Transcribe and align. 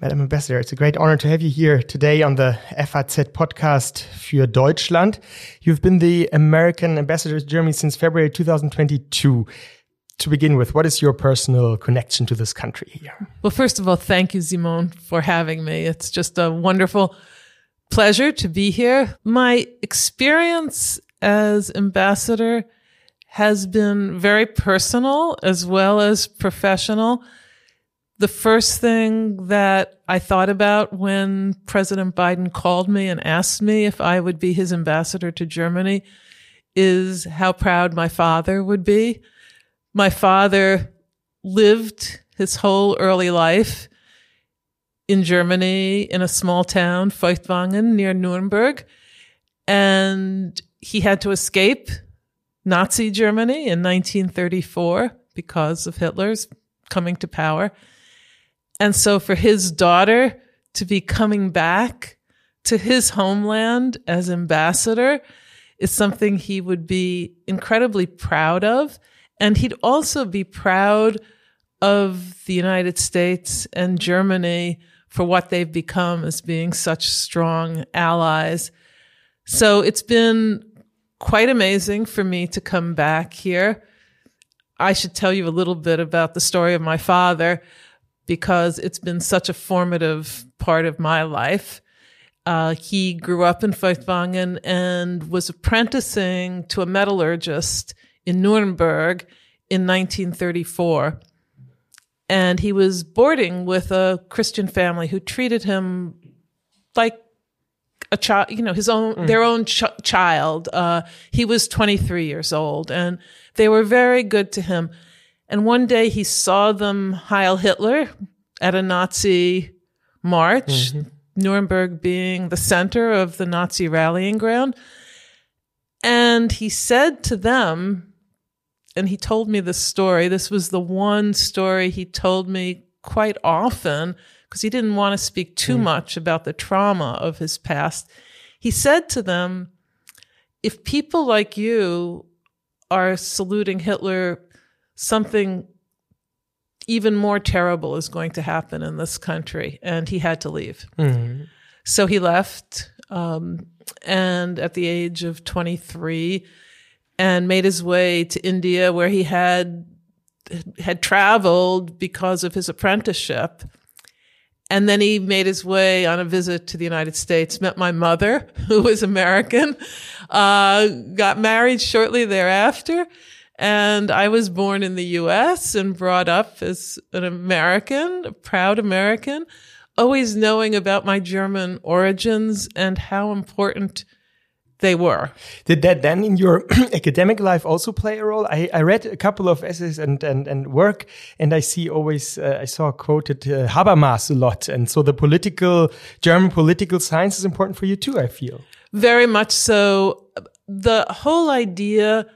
Madam 0.00 0.20
Ambassador, 0.20 0.60
it's 0.60 0.70
a 0.70 0.76
great 0.76 0.96
honor 0.96 1.16
to 1.16 1.26
have 1.26 1.42
you 1.42 1.50
here 1.50 1.82
today 1.82 2.22
on 2.22 2.36
the 2.36 2.56
FAZ 2.76 3.24
podcast 3.32 4.04
für 4.14 4.46
Deutschland. 4.46 5.18
You've 5.62 5.82
been 5.82 5.98
the 5.98 6.28
American 6.32 6.98
ambassador 6.98 7.40
to 7.40 7.44
Germany 7.44 7.72
since 7.72 7.96
February 7.96 8.30
2022. 8.30 9.44
To 10.18 10.30
begin 10.30 10.56
with, 10.56 10.72
what 10.72 10.86
is 10.86 11.02
your 11.02 11.12
personal 11.12 11.76
connection 11.76 12.26
to 12.26 12.36
this 12.36 12.52
country 12.52 12.88
here? 12.92 13.28
Well, 13.42 13.50
first 13.50 13.80
of 13.80 13.88
all, 13.88 13.96
thank 13.96 14.34
you, 14.34 14.40
Simone, 14.40 14.90
for 14.90 15.20
having 15.20 15.64
me. 15.64 15.86
It's 15.86 16.10
just 16.10 16.38
a 16.38 16.48
wonderful 16.48 17.16
pleasure 17.90 18.30
to 18.30 18.48
be 18.48 18.70
here. 18.70 19.16
My 19.24 19.66
experience 19.82 21.00
as 21.22 21.72
ambassador 21.74 22.64
has 23.26 23.66
been 23.66 24.18
very 24.18 24.46
personal 24.46 25.36
as 25.42 25.66
well 25.66 26.00
as 26.00 26.28
professional. 26.28 27.24
The 28.20 28.28
first 28.28 28.80
thing 28.80 29.46
that 29.46 30.00
I 30.08 30.18
thought 30.18 30.48
about 30.48 30.92
when 30.92 31.54
President 31.66 32.16
Biden 32.16 32.52
called 32.52 32.88
me 32.88 33.08
and 33.08 33.24
asked 33.24 33.62
me 33.62 33.86
if 33.86 34.00
I 34.00 34.18
would 34.18 34.40
be 34.40 34.52
his 34.52 34.72
ambassador 34.72 35.30
to 35.30 35.46
Germany 35.46 36.02
is 36.74 37.24
how 37.24 37.52
proud 37.52 37.94
my 37.94 38.08
father 38.08 38.62
would 38.62 38.82
be. 38.82 39.20
My 39.94 40.10
father 40.10 40.92
lived 41.44 42.20
his 42.36 42.56
whole 42.56 42.96
early 42.98 43.30
life 43.30 43.88
in 45.06 45.22
Germany 45.22 46.02
in 46.02 46.20
a 46.20 46.28
small 46.28 46.64
town, 46.64 47.10
Feuchtwangen 47.10 47.94
near 47.94 48.12
Nuremberg. 48.12 48.84
And 49.68 50.60
he 50.80 51.00
had 51.00 51.20
to 51.20 51.30
escape 51.30 51.88
Nazi 52.64 53.12
Germany 53.12 53.68
in 53.68 53.82
1934 53.82 55.16
because 55.34 55.86
of 55.86 55.96
Hitler's 55.96 56.48
coming 56.90 57.14
to 57.16 57.28
power. 57.28 57.72
And 58.80 58.94
so 58.94 59.18
for 59.18 59.34
his 59.34 59.72
daughter 59.72 60.40
to 60.74 60.84
be 60.84 61.00
coming 61.00 61.50
back 61.50 62.18
to 62.64 62.76
his 62.76 63.10
homeland 63.10 63.98
as 64.06 64.30
ambassador 64.30 65.20
is 65.78 65.90
something 65.90 66.36
he 66.36 66.60
would 66.60 66.86
be 66.86 67.34
incredibly 67.46 68.06
proud 68.06 68.64
of. 68.64 68.98
And 69.40 69.56
he'd 69.56 69.74
also 69.82 70.24
be 70.24 70.44
proud 70.44 71.18
of 71.80 72.44
the 72.44 72.54
United 72.54 72.98
States 72.98 73.66
and 73.72 74.00
Germany 74.00 74.80
for 75.08 75.24
what 75.24 75.48
they've 75.48 75.70
become 75.70 76.24
as 76.24 76.40
being 76.40 76.72
such 76.72 77.08
strong 77.08 77.84
allies. 77.94 78.70
So 79.46 79.80
it's 79.80 80.02
been 80.02 80.62
quite 81.18 81.48
amazing 81.48 82.06
for 82.06 82.22
me 82.22 82.46
to 82.48 82.60
come 82.60 82.94
back 82.94 83.32
here. 83.32 83.84
I 84.78 84.92
should 84.92 85.14
tell 85.14 85.32
you 85.32 85.46
a 85.46 85.50
little 85.50 85.74
bit 85.74 86.00
about 86.00 86.34
the 86.34 86.40
story 86.40 86.74
of 86.74 86.82
my 86.82 86.96
father 86.96 87.62
because 88.28 88.78
it's 88.78 89.00
been 89.00 89.18
such 89.18 89.48
a 89.48 89.54
formative 89.54 90.44
part 90.58 90.84
of 90.84 91.00
my 91.00 91.22
life. 91.24 91.80
Uh, 92.46 92.74
he 92.74 93.14
grew 93.14 93.42
up 93.42 93.64
in 93.64 93.72
Feuchtwangen 93.72 94.60
and 94.62 95.28
was 95.30 95.48
apprenticing 95.48 96.66
to 96.68 96.82
a 96.82 96.86
metallurgist 96.86 97.94
in 98.26 98.40
Nuremberg 98.40 99.26
in 99.70 99.86
1934. 99.86 101.20
And 102.28 102.60
he 102.60 102.72
was 102.72 103.02
boarding 103.02 103.64
with 103.64 103.90
a 103.90 104.22
Christian 104.28 104.68
family 104.68 105.08
who 105.08 105.18
treated 105.18 105.64
him 105.64 106.14
like 106.94 107.18
a 108.12 108.18
child, 108.18 108.50
you 108.50 108.62
know, 108.62 108.74
his 108.74 108.90
own, 108.90 109.14
mm. 109.14 109.26
their 109.26 109.42
own 109.42 109.64
ch- 109.64 109.84
child. 110.02 110.68
Uh, 110.70 111.02
he 111.30 111.46
was 111.46 111.66
23 111.66 112.26
years 112.26 112.52
old 112.52 112.90
and 112.90 113.18
they 113.54 113.68
were 113.68 113.82
very 113.82 114.22
good 114.22 114.52
to 114.52 114.60
him. 114.60 114.90
And 115.48 115.64
one 115.64 115.86
day 115.86 116.08
he 116.08 116.24
saw 116.24 116.72
them 116.72 117.12
Heil 117.12 117.56
Hitler 117.56 118.10
at 118.60 118.74
a 118.74 118.82
Nazi 118.82 119.74
march, 120.22 120.92
mm-hmm. 120.92 121.08
Nuremberg 121.36 122.00
being 122.00 122.48
the 122.48 122.56
center 122.56 123.12
of 123.12 123.36
the 123.36 123.46
Nazi 123.46 123.88
rallying 123.88 124.36
ground. 124.38 124.76
And 126.02 126.52
he 126.52 126.68
said 126.68 127.22
to 127.24 127.36
them, 127.36 128.12
and 128.94 129.08
he 129.08 129.16
told 129.16 129.48
me 129.48 129.60
this 129.60 129.78
story. 129.78 130.28
This 130.28 130.50
was 130.50 130.68
the 130.68 130.80
one 130.80 131.32
story 131.32 131.90
he 131.90 132.04
told 132.04 132.48
me 132.48 132.84
quite 133.02 133.36
often 133.44 134.16
because 134.48 134.62
he 134.62 134.70
didn't 134.70 134.96
want 134.96 135.12
to 135.12 135.24
speak 135.24 135.56
too 135.56 135.76
mm. 135.76 135.82
much 135.82 136.16
about 136.16 136.44
the 136.44 136.52
trauma 136.52 137.16
of 137.20 137.38
his 137.38 137.58
past. 137.58 138.10
He 138.58 138.70
said 138.70 139.08
to 139.10 139.22
them, 139.22 139.70
if 140.62 140.82
people 140.84 141.26
like 141.26 141.56
you 141.56 142.26
are 142.90 143.16
saluting 143.16 143.78
Hitler, 143.78 144.42
something 144.98 145.64
even 146.88 147.14
more 147.14 147.38
terrible 147.38 147.94
is 147.94 148.08
going 148.08 148.32
to 148.32 148.42
happen 148.42 148.82
in 148.82 148.96
this 148.96 149.16
country. 149.16 149.78
And 149.80 150.08
he 150.08 150.18
had 150.18 150.40
to 150.40 150.50
leave. 150.50 150.86
Mm. 150.98 151.46
So 151.84 152.06
he 152.06 152.18
left. 152.18 152.90
Um, 153.08 153.66
and 154.04 154.58
at 154.58 154.74
the 154.74 154.86
age 154.86 155.22
of 155.22 155.44
23, 155.44 156.44
and 157.18 157.48
made 157.48 157.64
his 157.64 157.82
way 157.82 158.24
to 158.24 158.40
India, 158.46 158.92
where 158.92 159.08
he 159.08 159.22
had 159.22 159.86
had 160.78 161.02
traveled 161.02 161.98
because 161.98 162.42
of 162.42 162.54
his 162.54 162.68
apprenticeship. 162.68 163.62
And 164.70 164.88
then 164.88 165.00
he 165.00 165.18
made 165.18 165.46
his 165.46 165.64
way 165.64 166.06
on 166.06 166.20
a 166.20 166.24
visit 166.24 166.66
to 166.68 166.76
the 166.76 166.84
United 166.84 167.16
States, 167.16 167.60
met 167.60 167.76
my 167.76 167.92
mother, 167.92 168.48
who 168.68 168.82
was 168.82 169.02
American, 169.02 169.76
uh, 170.30 170.88
got 171.14 171.38
married 171.38 171.80
shortly 171.80 172.24
thereafter. 172.24 173.06
And 173.58 174.10
I 174.10 174.28
was 174.28 174.48
born 174.48 174.82
in 174.82 174.94
the 174.94 175.04
US 175.04 175.74
and 175.74 175.96
brought 175.96 176.28
up 176.28 176.62
as 176.62 176.98
an 177.12 177.24
American, 177.24 178.24
a 178.26 178.32
proud 178.32 178.78
American, 178.78 179.46
always 179.96 180.36
knowing 180.36 180.76
about 180.76 181.04
my 181.04 181.18
German 181.18 181.80
origins 181.82 182.68
and 182.76 182.96
how 182.96 183.32
important 183.32 184.04
they 184.78 184.94
were. 184.94 185.32
Did 185.64 185.82
that 185.82 186.02
then 186.02 186.22
in 186.22 186.36
your 186.36 186.64
academic 186.94 187.40
life 187.40 187.66
also 187.66 187.90
play 187.90 188.18
a 188.18 188.24
role? 188.24 188.46
I, 188.46 188.70
I 188.72 188.82
read 188.82 189.06
a 189.06 189.16
couple 189.16 189.48
of 189.48 189.64
essays 189.64 189.98
and, 189.98 190.22
and, 190.22 190.46
and 190.46 190.68
work, 190.68 191.06
and 191.40 191.52
I 191.52 191.58
see 191.58 191.88
always, 191.88 192.38
uh, 192.38 192.58
I 192.60 192.64
saw 192.64 192.92
quoted 192.92 193.46
uh, 193.48 193.66
Habermas 193.66 194.30
a 194.30 194.34
lot. 194.34 194.68
And 194.68 194.88
so 194.88 195.02
the 195.02 195.12
political, 195.12 195.90
German 196.20 196.50
political 196.50 197.00
science 197.00 197.40
is 197.40 197.44
important 197.44 197.76
for 197.76 197.86
you 197.86 197.96
too, 197.96 198.20
I 198.20 198.28
feel. 198.28 198.60
Very 198.92 199.26
much 199.26 199.50
so. 199.50 200.26
The 200.68 201.06
whole 201.10 201.50
idea 201.50 202.26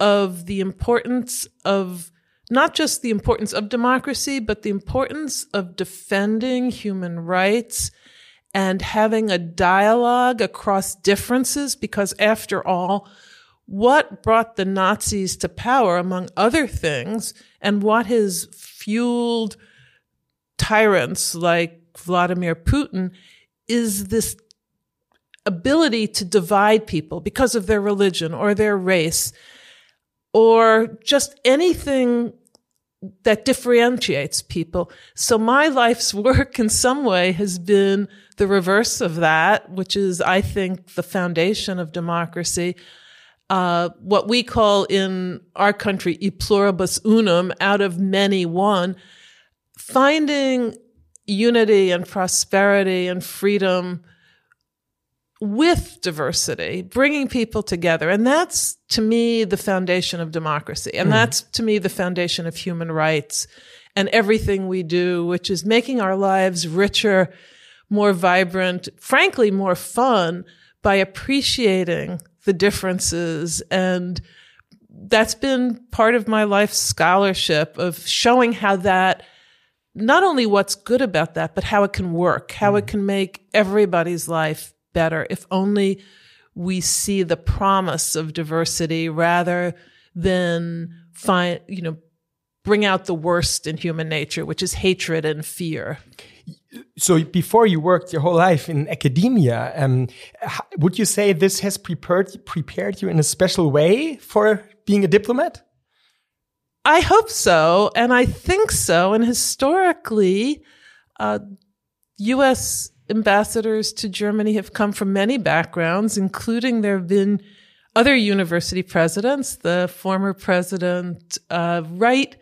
of 0.00 0.46
the 0.46 0.60
importance 0.60 1.46
of 1.64 2.10
not 2.50 2.74
just 2.74 3.02
the 3.02 3.10
importance 3.10 3.52
of 3.52 3.68
democracy, 3.68 4.40
but 4.40 4.62
the 4.62 4.70
importance 4.70 5.44
of 5.54 5.76
defending 5.76 6.70
human 6.70 7.20
rights 7.20 7.92
and 8.52 8.82
having 8.82 9.30
a 9.30 9.38
dialogue 9.38 10.40
across 10.40 10.96
differences, 10.96 11.76
because 11.76 12.12
after 12.18 12.66
all, 12.66 13.08
what 13.66 14.24
brought 14.24 14.56
the 14.56 14.64
Nazis 14.64 15.36
to 15.36 15.48
power, 15.48 15.96
among 15.96 16.28
other 16.36 16.66
things, 16.66 17.32
and 17.60 17.84
what 17.84 18.06
has 18.06 18.48
fueled 18.52 19.56
tyrants 20.58 21.36
like 21.36 21.80
Vladimir 21.96 22.56
Putin 22.56 23.12
is 23.68 24.06
this 24.06 24.36
ability 25.46 26.08
to 26.08 26.24
divide 26.24 26.86
people 26.86 27.20
because 27.20 27.54
of 27.54 27.68
their 27.68 27.80
religion 27.80 28.34
or 28.34 28.54
their 28.54 28.76
race 28.76 29.32
or 30.32 30.98
just 31.04 31.38
anything 31.44 32.32
that 33.22 33.44
differentiates 33.44 34.42
people. 34.42 34.90
So 35.14 35.38
my 35.38 35.68
life's 35.68 36.12
work 36.14 36.58
in 36.58 36.68
some 36.68 37.04
way 37.04 37.32
has 37.32 37.58
been 37.58 38.08
the 38.36 38.46
reverse 38.46 39.00
of 39.00 39.16
that, 39.16 39.70
which 39.70 39.96
is, 39.96 40.20
I 40.20 40.40
think, 40.40 40.94
the 40.94 41.02
foundation 41.02 41.78
of 41.78 41.92
democracy. 41.92 42.76
Uh, 43.48 43.88
what 43.98 44.28
we 44.28 44.42
call 44.42 44.84
in 44.84 45.40
our 45.56 45.72
country, 45.72 46.16
e 46.20 46.30
pluribus 46.30 47.00
unum, 47.04 47.52
out 47.60 47.80
of 47.80 47.98
many 47.98 48.46
one, 48.46 48.94
finding 49.76 50.76
unity 51.26 51.90
and 51.90 52.06
prosperity 52.06 53.08
and 53.08 53.24
freedom 53.24 54.02
with 55.40 55.98
diversity, 56.02 56.82
bringing 56.82 57.26
people 57.26 57.62
together. 57.62 58.10
And 58.10 58.26
that's 58.26 58.76
to 58.90 59.00
me 59.00 59.44
the 59.44 59.56
foundation 59.56 60.20
of 60.20 60.30
democracy. 60.30 60.92
And 60.94 61.08
mm. 61.08 61.12
that's 61.12 61.42
to 61.42 61.62
me 61.62 61.78
the 61.78 61.88
foundation 61.88 62.46
of 62.46 62.54
human 62.54 62.92
rights 62.92 63.46
and 63.96 64.08
everything 64.10 64.68
we 64.68 64.82
do, 64.82 65.26
which 65.26 65.50
is 65.50 65.64
making 65.64 66.00
our 66.00 66.14
lives 66.14 66.68
richer, 66.68 67.32
more 67.88 68.12
vibrant, 68.12 68.88
frankly, 69.00 69.50
more 69.50 69.74
fun 69.74 70.44
by 70.82 70.96
appreciating 70.96 72.20
the 72.44 72.52
differences. 72.52 73.62
And 73.70 74.20
that's 74.90 75.34
been 75.34 75.80
part 75.90 76.14
of 76.14 76.28
my 76.28 76.44
life 76.44 76.72
scholarship 76.72 77.78
of 77.78 78.06
showing 78.06 78.52
how 78.52 78.76
that 78.76 79.22
not 79.94 80.22
only 80.22 80.46
what's 80.46 80.74
good 80.74 81.00
about 81.00 81.34
that, 81.34 81.54
but 81.54 81.64
how 81.64 81.82
it 81.84 81.92
can 81.94 82.12
work, 82.12 82.52
how 82.52 82.74
mm. 82.74 82.80
it 82.80 82.86
can 82.86 83.06
make 83.06 83.46
everybody's 83.54 84.28
life 84.28 84.74
better 84.92 85.26
if 85.30 85.46
only 85.50 86.02
we 86.54 86.80
see 86.80 87.22
the 87.22 87.36
promise 87.36 88.16
of 88.16 88.32
diversity 88.32 89.08
rather 89.08 89.74
than 90.14 90.94
find, 91.12 91.60
you 91.68 91.82
know, 91.82 91.96
bring 92.64 92.84
out 92.84 93.06
the 93.06 93.14
worst 93.14 93.66
in 93.66 93.76
human 93.76 94.08
nature, 94.08 94.44
which 94.44 94.62
is 94.62 94.74
hatred 94.74 95.24
and 95.24 95.44
fear. 95.44 95.98
So 96.98 97.24
before 97.24 97.66
you 97.66 97.80
worked 97.80 98.12
your 98.12 98.22
whole 98.22 98.34
life 98.34 98.68
in 98.68 98.88
academia, 98.88 99.72
um, 99.76 100.08
would 100.78 100.98
you 100.98 101.04
say 101.04 101.32
this 101.32 101.60
has 101.60 101.76
prepared 101.76 102.44
prepared 102.44 103.02
you 103.02 103.08
in 103.08 103.18
a 103.18 103.24
special 103.24 103.70
way 103.70 104.16
for 104.16 104.64
being 104.86 105.04
a 105.04 105.08
diplomat? 105.08 105.62
I 106.84 107.00
hope 107.00 107.28
so, 107.28 107.90
and 107.94 108.12
I 108.12 108.24
think 108.24 108.70
so. 108.70 109.12
And 109.12 109.24
historically, 109.24 110.62
uh, 111.18 111.40
U.S. 112.18 112.90
ambassadors 113.10 113.92
to 113.94 114.08
Germany 114.08 114.54
have 114.54 114.72
come 114.72 114.92
from 114.92 115.12
many 115.12 115.36
backgrounds, 115.36 116.16
including 116.16 116.80
there 116.80 116.96
have 116.96 117.08
been 117.08 117.42
other 117.96 118.14
university 118.14 118.82
presidents. 118.82 119.56
The 119.56 119.90
former 119.94 120.32
president, 120.32 121.38
uh, 121.50 121.82
right 121.90 122.36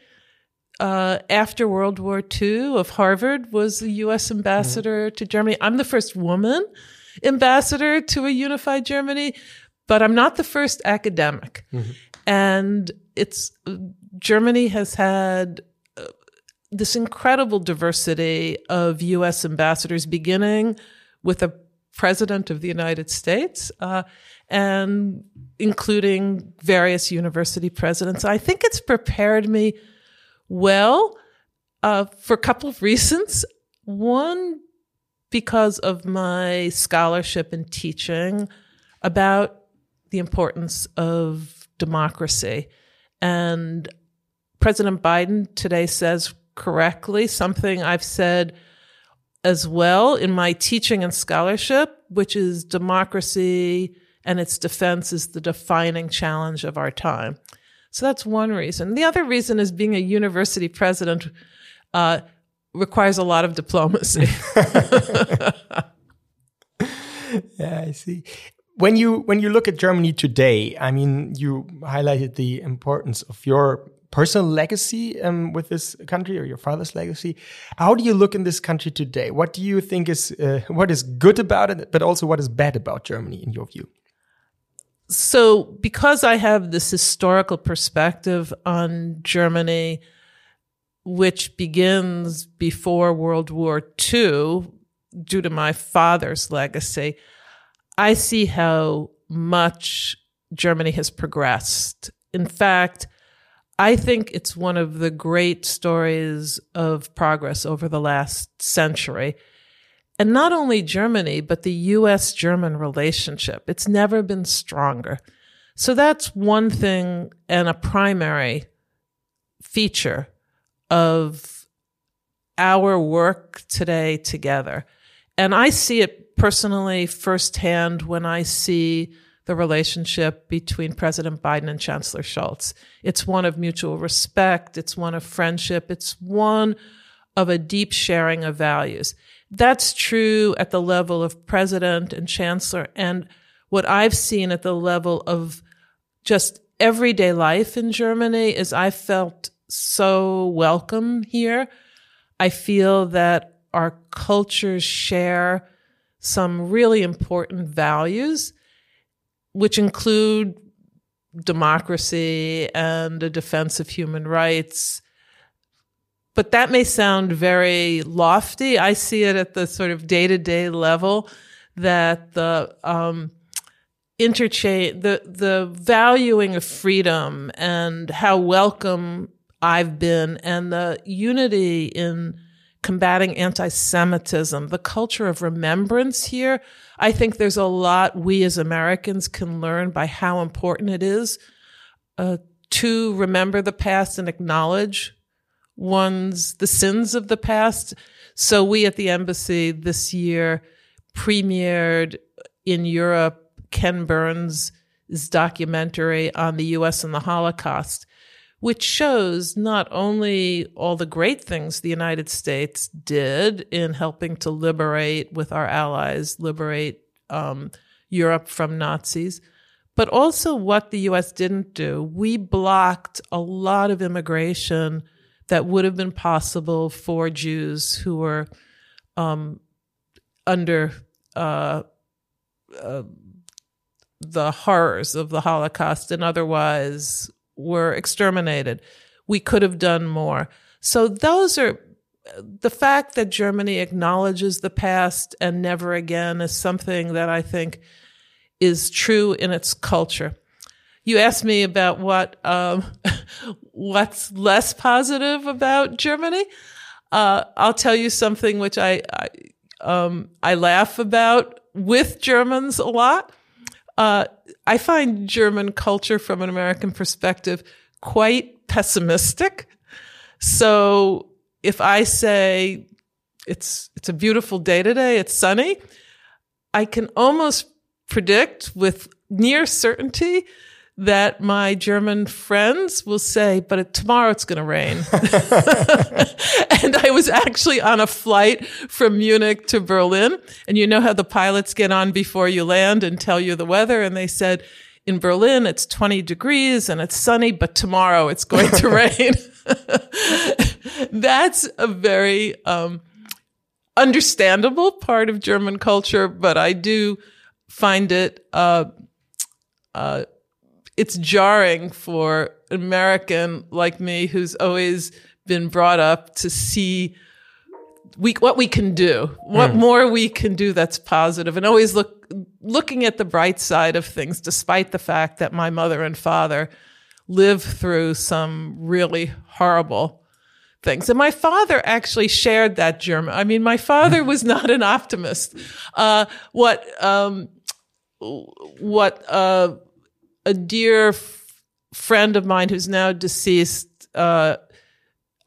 uh, 0.78 1.18
after 1.30 1.66
World 1.66 1.98
War 1.98 2.22
II 2.40 2.76
of 2.76 2.90
Harvard, 2.90 3.52
was 3.52 3.80
the 3.80 3.90
U.S. 4.04 4.30
ambassador 4.30 5.08
mm-hmm. 5.08 5.16
to 5.16 5.26
Germany. 5.26 5.56
I'm 5.60 5.76
the 5.76 5.84
first 5.84 6.14
woman 6.14 6.64
ambassador 7.24 8.00
to 8.00 8.26
a 8.26 8.30
unified 8.30 8.86
Germany, 8.86 9.34
but 9.86 10.02
I'm 10.02 10.14
not 10.14 10.36
the 10.36 10.44
first 10.44 10.82
academic. 10.84 11.64
Mm-hmm. 11.72 11.90
And 12.26 12.90
it's 13.16 13.52
Germany 14.18 14.68
has 14.68 14.94
had 14.94 15.62
this 16.70 16.96
incredible 16.96 17.58
diversity 17.58 18.56
of 18.68 19.00
U.S. 19.02 19.44
ambassadors, 19.44 20.06
beginning 20.06 20.76
with 21.22 21.42
a 21.42 21.52
president 21.96 22.50
of 22.50 22.60
the 22.60 22.68
United 22.68 23.10
States, 23.10 23.72
uh, 23.80 24.02
and 24.48 25.24
including 25.58 26.52
various 26.62 27.10
university 27.10 27.70
presidents. 27.70 28.24
I 28.24 28.38
think 28.38 28.62
it's 28.64 28.80
prepared 28.80 29.48
me 29.48 29.74
well 30.48 31.16
uh, 31.82 32.04
for 32.04 32.34
a 32.34 32.38
couple 32.38 32.68
of 32.68 32.82
reasons. 32.82 33.44
One, 33.84 34.60
because 35.30 35.78
of 35.80 36.04
my 36.04 36.68
scholarship 36.70 37.52
and 37.52 37.70
teaching 37.70 38.48
about 39.02 39.62
the 40.10 40.18
importance 40.18 40.86
of 40.96 41.68
democracy. 41.78 42.68
And 43.20 43.88
President 44.60 45.02
Biden 45.02 45.54
today 45.54 45.86
says 45.86 46.34
correctly 46.58 47.28
something 47.28 47.82
I've 47.82 48.02
said 48.02 48.54
as 49.44 49.66
well 49.66 50.16
in 50.16 50.32
my 50.32 50.52
teaching 50.52 51.04
and 51.04 51.14
scholarship, 51.14 51.96
which 52.10 52.34
is 52.36 52.64
democracy 52.64 53.96
and 54.24 54.40
its 54.40 54.58
defense 54.58 55.12
is 55.12 55.28
the 55.28 55.40
defining 55.40 56.08
challenge 56.08 56.64
of 56.64 56.76
our 56.76 56.90
time. 56.90 57.38
So 57.90 58.04
that's 58.04 58.26
one 58.26 58.50
reason. 58.50 58.94
The 58.94 59.04
other 59.04 59.24
reason 59.24 59.60
is 59.60 59.72
being 59.72 59.94
a 59.94 60.00
university 60.00 60.68
president 60.68 61.28
uh, 61.94 62.20
requires 62.74 63.16
a 63.16 63.24
lot 63.24 63.44
of 63.44 63.54
diplomacy. 63.54 64.26
yeah, 67.58 67.84
I 67.86 67.92
see. 67.92 68.24
When 68.76 68.96
you 68.96 69.20
when 69.20 69.40
you 69.40 69.50
look 69.50 69.66
at 69.66 69.78
Germany 69.78 70.12
today, 70.12 70.76
I 70.78 70.90
mean, 70.90 71.34
you 71.36 71.66
highlighted 71.80 72.34
the 72.34 72.60
importance 72.60 73.22
of 73.22 73.46
your 73.46 73.90
personal 74.10 74.46
legacy 74.46 75.20
um, 75.20 75.52
with 75.52 75.68
this 75.68 75.96
country 76.06 76.38
or 76.38 76.44
your 76.44 76.56
father's 76.56 76.94
legacy. 76.94 77.36
How 77.76 77.94
do 77.94 78.02
you 78.04 78.14
look 78.14 78.34
in 78.34 78.44
this 78.44 78.60
country 78.60 78.90
today? 78.90 79.30
What 79.30 79.52
do 79.52 79.62
you 79.62 79.80
think 79.80 80.08
is 80.08 80.32
uh, 80.32 80.60
what 80.68 80.90
is 80.90 81.02
good 81.02 81.38
about 81.38 81.70
it, 81.70 81.92
but 81.92 82.02
also 82.02 82.26
what 82.26 82.40
is 82.40 82.48
bad 82.48 82.76
about 82.76 83.04
Germany 83.04 83.42
in 83.42 83.52
your 83.52 83.66
view? 83.66 83.88
So, 85.10 85.64
because 85.80 86.22
I 86.22 86.36
have 86.36 86.70
this 86.70 86.90
historical 86.90 87.56
perspective 87.56 88.52
on 88.66 89.20
Germany, 89.22 90.00
which 91.04 91.56
begins 91.56 92.44
before 92.44 93.14
World 93.14 93.48
War 93.50 93.82
II, 94.12 94.66
due 95.24 95.42
to 95.42 95.50
my 95.50 95.72
father's 95.72 96.50
legacy, 96.50 97.16
I 97.96 98.14
see 98.14 98.46
how 98.46 99.10
much 99.28 100.16
Germany 100.52 100.90
has 100.92 101.10
progressed. 101.10 102.10
In 102.32 102.46
fact, 102.46 103.06
I 103.78 103.94
think 103.94 104.32
it's 104.32 104.56
one 104.56 104.76
of 104.76 104.98
the 104.98 105.10
great 105.10 105.64
stories 105.64 106.58
of 106.74 107.14
progress 107.14 107.64
over 107.64 107.88
the 107.88 108.00
last 108.00 108.60
century. 108.60 109.36
And 110.18 110.32
not 110.32 110.52
only 110.52 110.82
Germany, 110.82 111.40
but 111.40 111.62
the 111.62 111.72
US 111.72 112.32
German 112.32 112.76
relationship. 112.76 113.70
It's 113.70 113.86
never 113.86 114.22
been 114.22 114.44
stronger. 114.44 115.18
So 115.76 115.94
that's 115.94 116.34
one 116.34 116.70
thing 116.70 117.32
and 117.48 117.68
a 117.68 117.74
primary 117.74 118.64
feature 119.62 120.28
of 120.90 121.66
our 122.56 122.98
work 122.98 123.62
today 123.68 124.16
together. 124.16 124.86
And 125.36 125.54
I 125.54 125.70
see 125.70 126.00
it 126.00 126.36
personally 126.36 127.06
firsthand 127.06 128.02
when 128.02 128.26
I 128.26 128.42
see 128.42 129.12
the 129.48 129.56
relationship 129.56 130.46
between 130.46 130.92
President 130.92 131.40
Biden 131.40 131.70
and 131.70 131.80
Chancellor 131.80 132.20
Scholz. 132.20 132.74
It's 133.02 133.26
one 133.26 133.46
of 133.46 133.56
mutual 133.56 133.96
respect. 133.96 134.76
It's 134.76 134.94
one 134.94 135.14
of 135.14 135.24
friendship. 135.24 135.90
It's 135.90 136.20
one 136.20 136.76
of 137.34 137.48
a 137.48 137.56
deep 137.56 137.92
sharing 137.92 138.44
of 138.44 138.56
values. 138.56 139.14
That's 139.50 139.94
true 139.94 140.54
at 140.58 140.70
the 140.70 140.82
level 140.82 141.22
of 141.22 141.46
president 141.46 142.12
and 142.12 142.28
chancellor. 142.28 142.88
And 142.94 143.26
what 143.70 143.88
I've 143.88 144.14
seen 144.14 144.52
at 144.52 144.60
the 144.60 144.74
level 144.74 145.22
of 145.26 145.62
just 146.24 146.60
everyday 146.78 147.32
life 147.32 147.78
in 147.78 147.90
Germany 147.90 148.54
is 148.54 148.74
I 148.74 148.90
felt 148.90 149.48
so 149.66 150.48
welcome 150.48 151.22
here. 151.22 151.68
I 152.38 152.50
feel 152.50 153.06
that 153.06 153.60
our 153.72 153.98
cultures 154.10 154.84
share 154.84 155.66
some 156.18 156.68
really 156.68 157.02
important 157.02 157.66
values 157.66 158.52
which 159.52 159.78
include 159.78 160.58
democracy 161.44 162.68
and 162.74 163.22
a 163.22 163.30
defense 163.30 163.80
of 163.80 163.88
human 163.88 164.26
rights. 164.26 165.02
But 166.34 166.52
that 166.52 166.70
may 166.70 166.84
sound 166.84 167.32
very 167.32 168.02
lofty. 168.02 168.78
I 168.78 168.92
see 168.92 169.24
it 169.24 169.36
at 169.36 169.54
the 169.54 169.66
sort 169.66 169.90
of 169.90 170.06
day 170.06 170.26
to 170.26 170.38
day 170.38 170.70
level 170.70 171.28
that 171.76 172.32
the 172.32 172.76
um, 172.84 173.32
interchange, 174.18 175.02
the 175.02 175.22
the 175.24 175.68
valuing 175.72 176.56
of 176.56 176.64
freedom 176.64 177.50
and 177.54 178.10
how 178.10 178.36
welcome 178.36 179.30
I've 179.60 179.98
been, 179.98 180.36
and 180.38 180.72
the 180.72 181.00
unity 181.04 181.86
in 181.86 182.38
combating 182.82 183.36
anti-Semitism, 183.36 184.68
the 184.68 184.78
culture 184.78 185.26
of 185.26 185.42
remembrance 185.42 186.26
here. 186.26 186.62
I 186.98 187.12
think 187.12 187.36
there's 187.36 187.56
a 187.56 187.64
lot 187.64 188.16
we 188.16 188.42
as 188.42 188.58
Americans 188.58 189.28
can 189.28 189.60
learn 189.60 189.90
by 189.90 190.06
how 190.06 190.40
important 190.40 190.90
it 190.90 191.02
is 191.02 191.38
uh, 192.16 192.38
to 192.70 193.14
remember 193.14 193.62
the 193.62 193.72
past 193.72 194.18
and 194.18 194.28
acknowledge 194.28 195.14
one's 195.76 196.54
the 196.54 196.66
sins 196.66 197.14
of 197.14 197.28
the 197.28 197.36
past. 197.36 197.94
So 198.34 198.64
we 198.64 198.84
at 198.84 198.96
the 198.96 199.10
embassy 199.10 199.70
this 199.70 200.12
year 200.12 200.62
premiered 201.14 202.16
in 202.66 202.84
Europe 202.84 203.52
Ken 203.70 204.04
Burns' 204.04 204.72
documentary 205.30 206.34
on 206.34 206.56
the 206.56 206.64
U.S. 206.66 207.04
and 207.04 207.14
the 207.14 207.20
Holocaust 207.20 208.06
which 208.60 208.82
shows 208.82 209.56
not 209.56 209.86
only 209.90 210.66
all 210.74 210.96
the 210.96 211.06
great 211.06 211.44
things 211.44 211.80
the 211.80 211.88
United 211.88 212.28
States 212.28 212.88
did 212.88 213.60
in 213.70 213.94
helping 213.94 214.36
to 214.36 214.50
liberate, 214.50 215.32
with 215.32 215.52
our 215.52 215.66
allies, 215.66 216.40
liberate 216.40 217.00
um, 217.30 217.70
Europe 218.10 218.48
from 218.48 218.78
Nazis, 218.78 219.40
but 219.94 220.08
also 220.08 220.54
what 220.54 220.90
the 220.90 221.00
US 221.00 221.32
didn't 221.32 221.74
do. 221.74 222.02
We 222.02 222.36
blocked 222.36 223.20
a 223.30 223.38
lot 223.40 223.90
of 223.90 224.02
immigration 224.02 225.02
that 225.48 225.66
would 225.66 225.84
have 225.84 225.96
been 225.96 226.12
possible 226.12 226.90
for 226.90 227.30
Jews 227.30 227.94
who 227.94 228.16
were 228.16 228.46
um, 229.16 229.60
under 230.46 230.92
uh, 231.34 231.82
uh, 232.80 233.02
the 234.20 234.50
horrors 234.50 235.14
of 235.14 235.30
the 235.30 235.40
Holocaust 235.40 236.10
and 236.10 236.24
otherwise 236.24 237.30
were 237.58 237.92
exterminated. 237.92 238.80
We 239.26 239.40
could 239.40 239.60
have 239.60 239.78
done 239.78 240.06
more. 240.06 240.48
So 240.80 241.08
those 241.08 241.58
are 241.58 241.78
the 242.36 242.70
fact 242.70 243.14
that 243.14 243.30
Germany 243.30 243.78
acknowledges 243.78 244.60
the 244.60 244.70
past 244.70 245.34
and 245.40 245.60
never 245.60 245.94
again 245.94 246.40
is 246.40 246.54
something 246.54 247.14
that 247.14 247.28
I 247.28 247.42
think 247.42 247.80
is 248.60 248.90
true 248.90 249.32
in 249.34 249.50
its 249.50 249.74
culture. 249.74 250.34
You 251.04 251.18
asked 251.18 251.44
me 251.44 251.62
about 251.62 252.00
what 252.00 252.36
um, 252.44 252.84
what's 253.72 254.30
less 254.32 254.74
positive 254.74 255.46
about 255.46 255.96
Germany. 255.96 256.44
Uh, 257.10 257.44
I'll 257.56 257.74
tell 257.74 257.94
you 257.94 258.10
something 258.10 258.58
which 258.58 258.76
I 258.76 259.02
I, 259.12 259.28
um, 259.80 260.30
I 260.42 260.54
laugh 260.54 260.98
about 260.98 261.60
with 261.74 262.20
Germans 262.20 262.78
a 262.78 262.86
lot. 262.86 263.32
Uh, 263.96 264.26
I 264.68 264.78
find 264.78 265.28
German 265.28 265.72
culture 265.72 266.18
from 266.18 266.42
an 266.42 266.48
American 266.48 266.92
perspective 266.92 267.62
quite 268.00 268.66
pessimistic. 268.68 269.66
So 270.38 271.30
if 271.62 271.80
I 271.80 272.04
say 272.04 272.86
it's 273.48 273.90
it's 273.96 274.08
a 274.08 274.12
beautiful 274.12 274.58
day 274.58 274.82
today. 274.82 275.18
It's 275.18 275.32
sunny. 275.32 275.78
I 276.74 276.84
can 276.84 277.08
almost 277.16 277.66
predict 278.08 278.72
with 278.76 279.08
near 279.30 279.66
certainty 279.66 280.44
that 280.98 281.40
my 281.40 281.76
German 281.76 282.26
friends 282.26 283.06
will 283.06 283.20
say, 283.20 283.60
but 283.60 283.94
tomorrow 283.94 284.30
it's 284.30 284.44
going 284.44 284.56
to 284.56 284.64
rain. 284.64 284.96
and 286.82 286.96
I 286.96 287.10
was 287.12 287.28
actually 287.28 287.80
on 287.80 288.00
a 288.00 288.06
flight 288.06 288.66
from 288.66 289.18
Munich 289.18 289.68
to 289.68 289.80
Berlin. 289.80 290.38
And 290.66 290.76
you 290.76 290.88
know 290.88 291.00
how 291.00 291.12
the 291.12 291.22
pilots 291.22 291.72
get 291.72 291.92
on 291.92 292.10
before 292.10 292.48
you 292.48 292.64
land 292.64 293.04
and 293.04 293.20
tell 293.20 293.38
you 293.38 293.54
the 293.54 293.64
weather. 293.64 294.02
And 294.02 294.16
they 294.16 294.26
said, 294.26 294.64
in 295.06 295.20
Berlin, 295.20 295.66
it's 295.66 295.86
20 295.86 296.20
degrees 296.22 296.88
and 296.88 297.00
it's 297.00 297.16
sunny, 297.16 297.52
but 297.52 297.76
tomorrow 297.76 298.26
it's 298.26 298.44
going 298.44 298.70
to 298.72 298.88
rain. 298.90 299.34
That's 301.12 301.68
a 301.78 301.86
very, 301.86 302.62
um, 302.66 303.02
understandable 303.96 304.92
part 304.92 305.30
of 305.30 305.38
German 305.38 305.78
culture, 305.78 306.26
but 306.26 306.58
I 306.58 306.72
do 306.72 307.18
find 307.68 308.10
it, 308.10 308.44
uh, 308.52 308.86
uh, 309.94 310.24
it's 310.98 311.16
jarring 311.16 311.90
for 311.90 312.50
an 312.70 312.82
American 312.82 313.64
like 313.70 314.00
me 314.00 314.26
who's 314.26 314.54
always 314.56 315.12
been 315.46 315.68
brought 315.68 316.00
up 316.00 316.34
to 316.34 316.50
see 316.50 317.14
we, 318.18 318.32
what 318.40 318.56
we 318.56 318.66
can 318.66 318.94
do, 318.94 319.30
what 319.44 319.70
mm. 319.70 319.76
more 319.76 320.10
we 320.10 320.28
can 320.28 320.56
do 320.56 320.72
that's 320.72 320.98
positive, 320.98 321.56
and 321.56 321.64
always 321.64 321.94
look 321.94 322.26
looking 322.60 323.04
at 323.04 323.16
the 323.16 323.24
bright 323.24 323.60
side 323.60 323.94
of 323.94 324.04
things, 324.04 324.40
despite 324.40 324.90
the 324.90 324.98
fact 324.98 325.38
that 325.38 325.52
my 325.52 325.70
mother 325.70 326.02
and 326.02 326.18
father 326.18 326.68
lived 327.28 327.62
through 327.62 328.14
some 328.14 328.76
really 328.78 329.30
horrible 329.46 330.22
things. 330.82 331.08
And 331.08 331.16
my 331.16 331.30
father 331.30 331.80
actually 331.84 332.28
shared 332.28 332.76
that 332.76 333.00
German. 333.00 333.34
I 333.34 333.44
mean, 333.44 333.62
my 333.62 333.76
father 333.76 334.24
was 334.24 334.42
not 334.42 334.68
an 334.68 334.82
optimist. 334.82 335.56
Uh, 335.94 336.26
what 336.52 336.84
um, 337.02 337.48
what 338.80 339.24
uh, 339.28 339.76
a 340.48 340.54
dear 340.54 341.08
f- 341.08 341.62
friend 341.92 342.36
of 342.36 342.46
mine 342.46 342.70
who's 342.70 342.88
now 342.88 343.12
deceased 343.12 344.08
uh, 344.14 344.56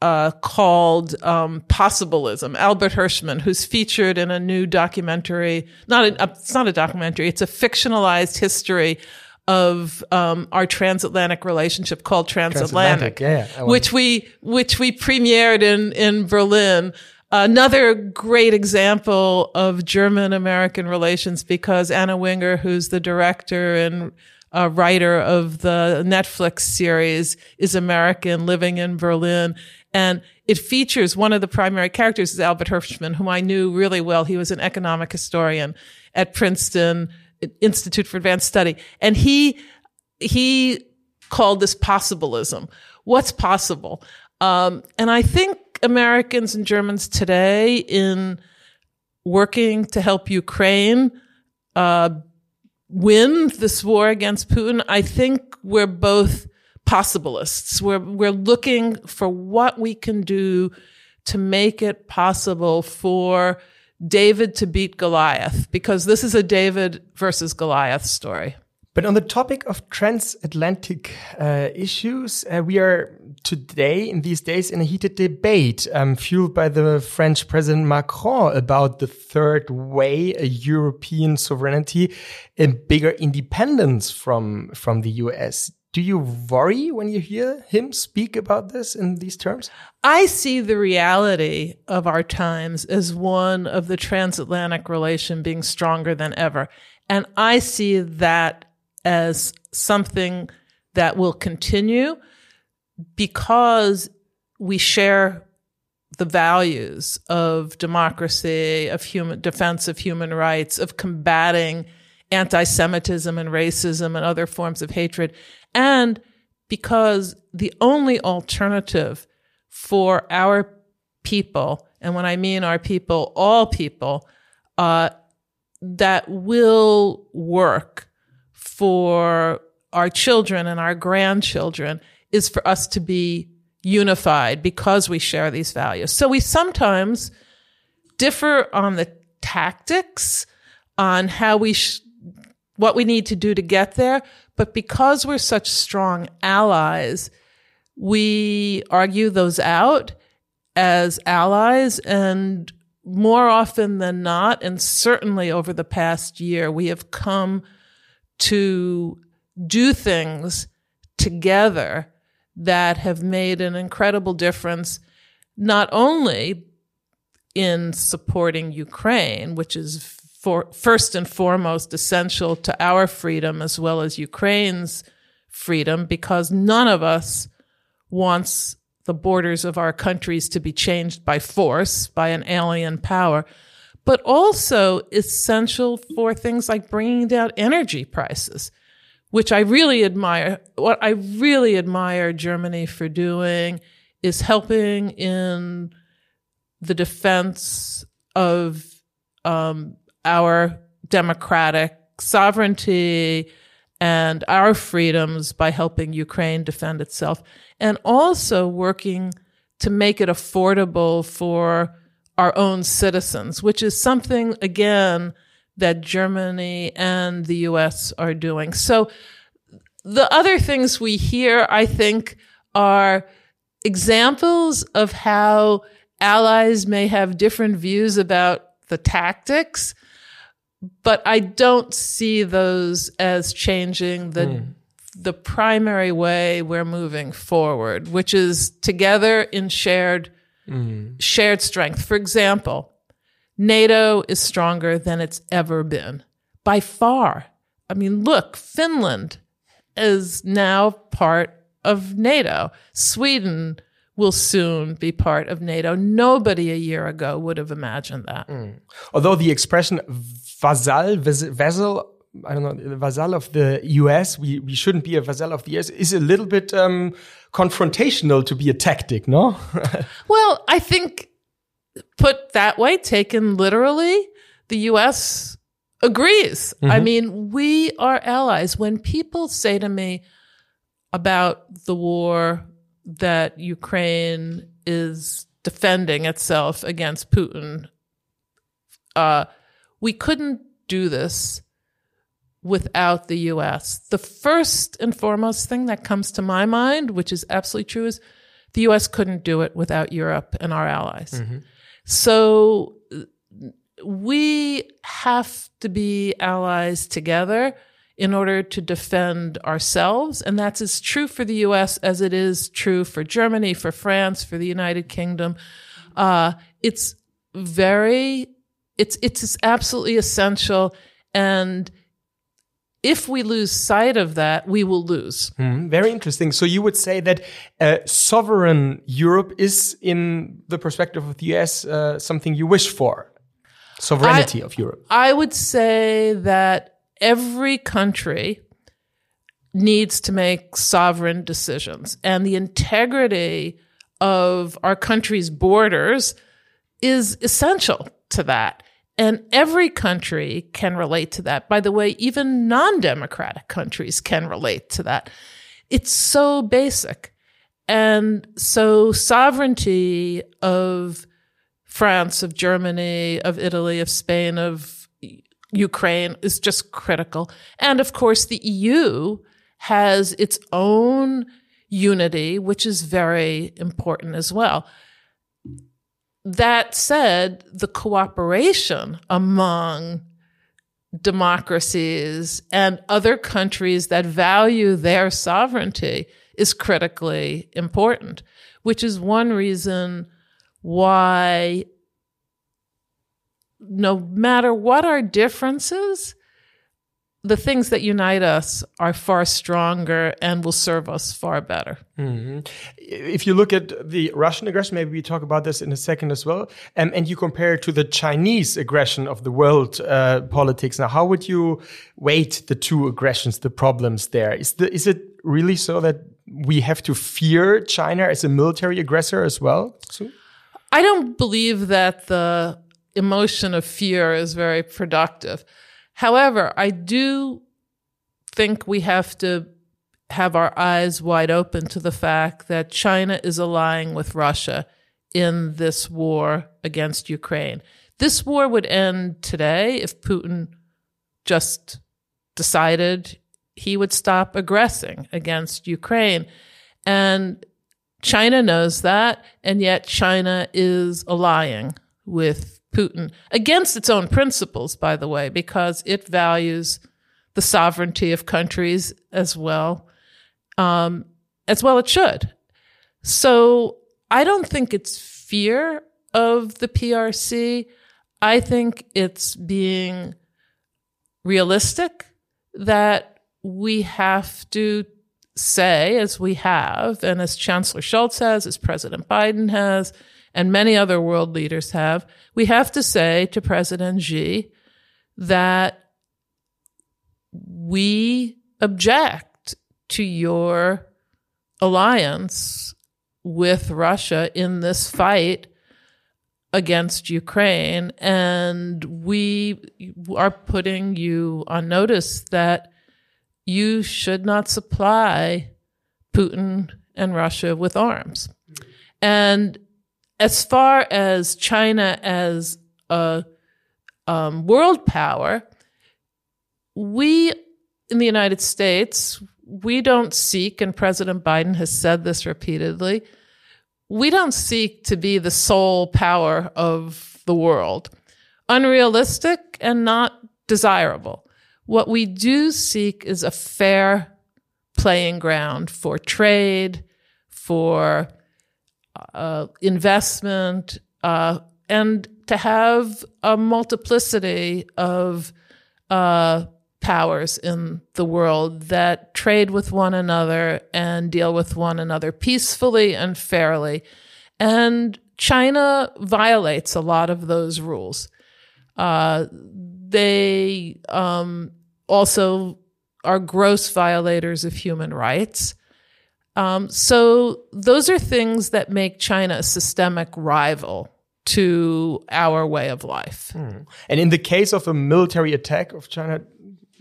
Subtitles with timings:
[0.00, 5.66] uh, called um, Possibilism, Albert Hirschman, who's featured in a new documentary.
[5.88, 8.98] Not a, it's not a documentary; it's a fictionalized history
[9.48, 15.92] of um, our transatlantic relationship called Transatlantic, transatlantic yeah, which we which we premiered in
[15.92, 16.92] in Berlin.
[17.34, 24.12] Another great example of German American relations because Anna Winger, who's the director and
[24.52, 29.54] uh, writer of the Netflix series is American living in Berlin.
[29.94, 34.00] And it features one of the primary characters is Albert Hirschman, whom I knew really
[34.00, 34.24] well.
[34.24, 35.74] He was an economic historian
[36.14, 37.08] at Princeton
[37.60, 38.76] Institute for Advanced Study.
[39.00, 39.58] And he,
[40.20, 40.84] he
[41.28, 42.68] called this possibilism.
[43.04, 44.02] What's possible?
[44.40, 48.38] Um, and I think Americans and Germans today in
[49.24, 51.12] working to help Ukraine,
[51.76, 52.10] uh,
[52.92, 56.46] win this war against Putin, I think we're both
[56.86, 57.80] possibilists.
[57.80, 60.70] We're, we're looking for what we can do
[61.24, 63.58] to make it possible for
[64.06, 68.56] David to beat Goliath, because this is a David versus Goliath story.
[68.94, 74.70] But on the topic of transatlantic uh, issues, uh, we are today, in these days,
[74.70, 80.34] in a heated debate um, fueled by the French President Macron about the third way,
[80.34, 82.14] a European sovereignty
[82.56, 85.70] and bigger independence from from the US.
[85.92, 89.70] Do you worry when you hear him speak about this in these terms?
[90.02, 96.14] I see the reality of our times as one of the transatlantic relation being stronger
[96.14, 96.70] than ever.
[97.10, 98.64] And I see that
[99.04, 100.48] as something
[100.94, 102.16] that will continue
[103.16, 104.10] because
[104.58, 105.46] we share
[106.18, 111.86] the values of democracy, of human defense of human rights, of combating
[112.30, 115.34] anti-Semitism and racism and other forms of hatred.
[115.74, 116.20] And
[116.68, 119.26] because the only alternative
[119.68, 120.78] for our
[121.22, 124.28] people, and when I mean our people, all people,
[124.78, 125.10] uh,
[125.80, 128.08] that will work
[128.52, 129.60] for
[129.92, 132.00] our children and our grandchildren
[132.32, 133.48] is for us to be
[133.82, 136.12] unified because we share these values.
[136.12, 137.30] So we sometimes
[138.16, 140.46] differ on the tactics,
[140.96, 142.00] on how we, sh-
[142.76, 144.22] what we need to do to get there.
[144.56, 147.30] But because we're such strong allies,
[147.96, 150.12] we argue those out
[150.74, 152.72] as allies and
[153.04, 157.62] more often than not, and certainly over the past year, we have come
[158.38, 159.18] to
[159.66, 160.68] do things
[161.18, 162.11] together
[162.56, 165.00] that have made an incredible difference,
[165.56, 166.64] not only
[167.54, 170.02] in supporting Ukraine, which is
[170.40, 175.04] for, first and foremost essential to our freedom as well as Ukraine's
[175.48, 177.48] freedom, because none of us
[178.10, 183.44] wants the borders of our countries to be changed by force, by an alien power
[184.04, 188.70] but also essential for things like bringing down energy prices,
[189.32, 190.60] which I really admire.
[190.76, 193.80] What I really admire Germany for doing
[194.22, 195.90] is helping in
[196.80, 198.04] the defense
[198.36, 198.84] of
[199.44, 203.50] um, our democratic sovereignty
[204.00, 207.42] and our freedoms by helping Ukraine defend itself,
[207.80, 209.32] and also working
[209.80, 211.94] to make it affordable for
[212.36, 215.32] our own citizens, which is something, again,
[215.76, 218.72] that Germany and the US are doing.
[218.72, 219.10] So
[220.04, 222.36] the other things we hear, I think,
[222.74, 223.26] are
[223.84, 225.82] examples of how
[226.20, 229.94] allies may have different views about the tactics,
[231.02, 234.74] but I don't see those as changing the mm.
[235.16, 240.32] the primary way we're moving forward, which is together in shared
[240.68, 241.20] mm.
[241.20, 242.04] shared strength.
[242.04, 242.91] For example,
[243.58, 246.22] NATO is stronger than it's ever been
[246.64, 247.46] by far.
[247.88, 249.38] I mean, look, Finland
[249.96, 251.54] is now part
[251.84, 252.70] of NATO.
[252.92, 253.78] Sweden
[254.16, 255.94] will soon be part of NATO.
[255.94, 258.48] Nobody a year ago would have imagined that.
[258.48, 258.80] Mm.
[259.14, 262.10] Although the expression vassal, vassal,
[262.44, 265.78] I don't know, vassal of the US, we, we shouldn't be a vassal of the
[265.78, 267.14] US, is a little bit um,
[267.52, 269.56] confrontational to be a tactic, no?
[270.28, 271.28] well, I think
[272.22, 274.28] put that way, taken literally,
[274.68, 275.56] the US
[276.02, 276.74] agrees.
[276.80, 276.92] Mm -hmm.
[276.92, 277.04] I mm-hmm.
[277.04, 278.76] mean, we are allies.
[278.76, 280.22] When people say to me
[281.10, 282.66] about the war
[283.18, 287.88] that Ukraine is defending itself against Putin,
[289.16, 289.44] uh,
[290.00, 291.62] we couldn't do this
[292.62, 294.00] without the US.
[294.08, 298.20] The first and foremost thing that comes to my mind, which is absolutely true, is
[298.72, 301.32] the US couldn't do it without Europe and our allies.
[301.32, 301.62] Mm -hmm.
[302.04, 302.96] So
[304.04, 307.76] we have to be allies together
[308.16, 310.42] in order to defend ourselves.
[310.42, 314.44] And that's as true for the US as it is true for Germany, for France,
[314.44, 315.56] for the United Kingdom.
[316.16, 317.14] Uh, it's
[317.54, 318.48] very,
[318.98, 320.94] it's, it's absolutely essential.
[321.34, 321.90] And
[323.02, 325.50] if we lose sight of that, we will lose.
[325.58, 326.52] Mm, very interesting.
[326.52, 327.40] So you would say that
[327.80, 333.32] uh, sovereign Europe is, in the perspective of the US, uh, something you wish for?
[333.98, 335.06] Sovereignty I, of Europe.
[335.10, 338.60] I would say that every country
[339.74, 343.78] needs to make sovereign decisions, and the integrity
[344.20, 346.34] of our country's borders
[347.00, 348.82] is essential to that.
[349.18, 351.68] And every country can relate to that.
[351.68, 355.30] By the way, even non democratic countries can relate to that.
[355.90, 357.34] It's so basic.
[357.88, 361.26] And so sovereignty of
[361.84, 365.08] France, of Germany, of Italy, of Spain, of
[365.72, 367.50] Ukraine is just critical.
[367.78, 369.38] And of course, the EU
[369.78, 371.46] has its own
[371.88, 374.86] unity, which is very important as well.
[376.44, 380.22] That said, the cooperation among
[381.20, 386.26] democracies and other countries that value their sovereignty
[386.56, 388.42] is critically important,
[388.82, 390.26] which is one reason
[390.80, 391.84] why
[393.78, 396.34] no matter what our differences,
[397.44, 401.98] the things that unite us are far stronger and will serve us far better.
[402.16, 402.66] Mm -hmm.
[403.34, 406.30] If you look at the Russian aggression, maybe we talk about this in a second
[406.30, 410.40] as well, um, and you compare it to the Chinese aggression of the world uh,
[410.48, 410.98] politics.
[410.98, 411.80] Now, how would you
[412.14, 414.58] weight the two aggressions, the problems there?
[414.58, 416.16] Is the is it really so that
[416.66, 419.98] we have to fear China as a military aggressor as well?
[420.92, 422.78] I don't believe that the
[423.14, 425.64] emotion of fear is very productive.
[426.14, 427.62] However, I do
[428.54, 429.66] think we have to
[430.30, 434.86] have our eyes wide open to the fact that China is allying with Russia
[435.34, 437.82] in this war against Ukraine.
[438.18, 440.68] This war would end today if Putin
[441.44, 442.00] just
[442.54, 443.38] decided
[443.74, 446.46] he would stop aggressing against Ukraine.
[447.06, 447.64] And
[448.22, 451.94] China knows that, and yet China is allying
[452.24, 457.00] with Putin against its own principles, by the way, because it values
[457.54, 460.06] the sovereignty of countries as well,
[460.78, 461.24] um,
[461.68, 462.52] as well it should.
[463.22, 463.98] So
[464.30, 466.02] I don't think it's fear
[466.34, 467.86] of the PRC.
[468.40, 470.34] I think it's being
[471.44, 472.26] realistic
[472.74, 475.04] that we have to
[475.56, 480.12] say, as we have, and as Chancellor Scholz has, as President Biden has,
[480.54, 484.70] and many other world leaders have, we have to say to President Xi
[485.36, 486.10] that
[487.52, 489.74] we object
[490.08, 491.06] to your
[491.80, 492.94] alliance
[493.44, 495.66] with Russia in this fight
[496.72, 498.12] against Ukraine.
[498.18, 499.82] And we
[500.36, 502.92] are putting you on notice that
[503.66, 505.70] you should not supply
[506.34, 508.48] Putin and Russia with arms.
[509.20, 509.78] And
[510.42, 512.76] as far as China as
[513.08, 513.44] a
[514.26, 515.62] um, world power,
[516.96, 517.52] we
[518.10, 523.22] in the United States, we don't seek, and President Biden has said this repeatedly,
[524.08, 528.10] we don't seek to be the sole power of the world.
[528.68, 530.32] Unrealistic and not
[530.66, 531.48] desirable.
[531.86, 534.36] What we do seek is a fair
[534.98, 537.04] playing ground for trade,
[537.48, 538.28] for
[539.34, 545.52] uh, investment, uh, and to have a multiplicity of
[546.10, 546.66] uh,
[547.00, 553.14] powers in the world that trade with one another and deal with one another peacefully
[553.14, 554.02] and fairly.
[554.58, 558.28] And China violates a lot of those rules.
[558.96, 561.72] Uh, they um,
[562.06, 562.78] also
[563.24, 565.74] are gross violators of human rights.
[566.54, 571.08] Um, so those are things that make China a systemic rival
[571.44, 573.50] to our way of life.
[573.52, 573.78] Hmm.
[574.08, 576.42] And in the case of a military attack of China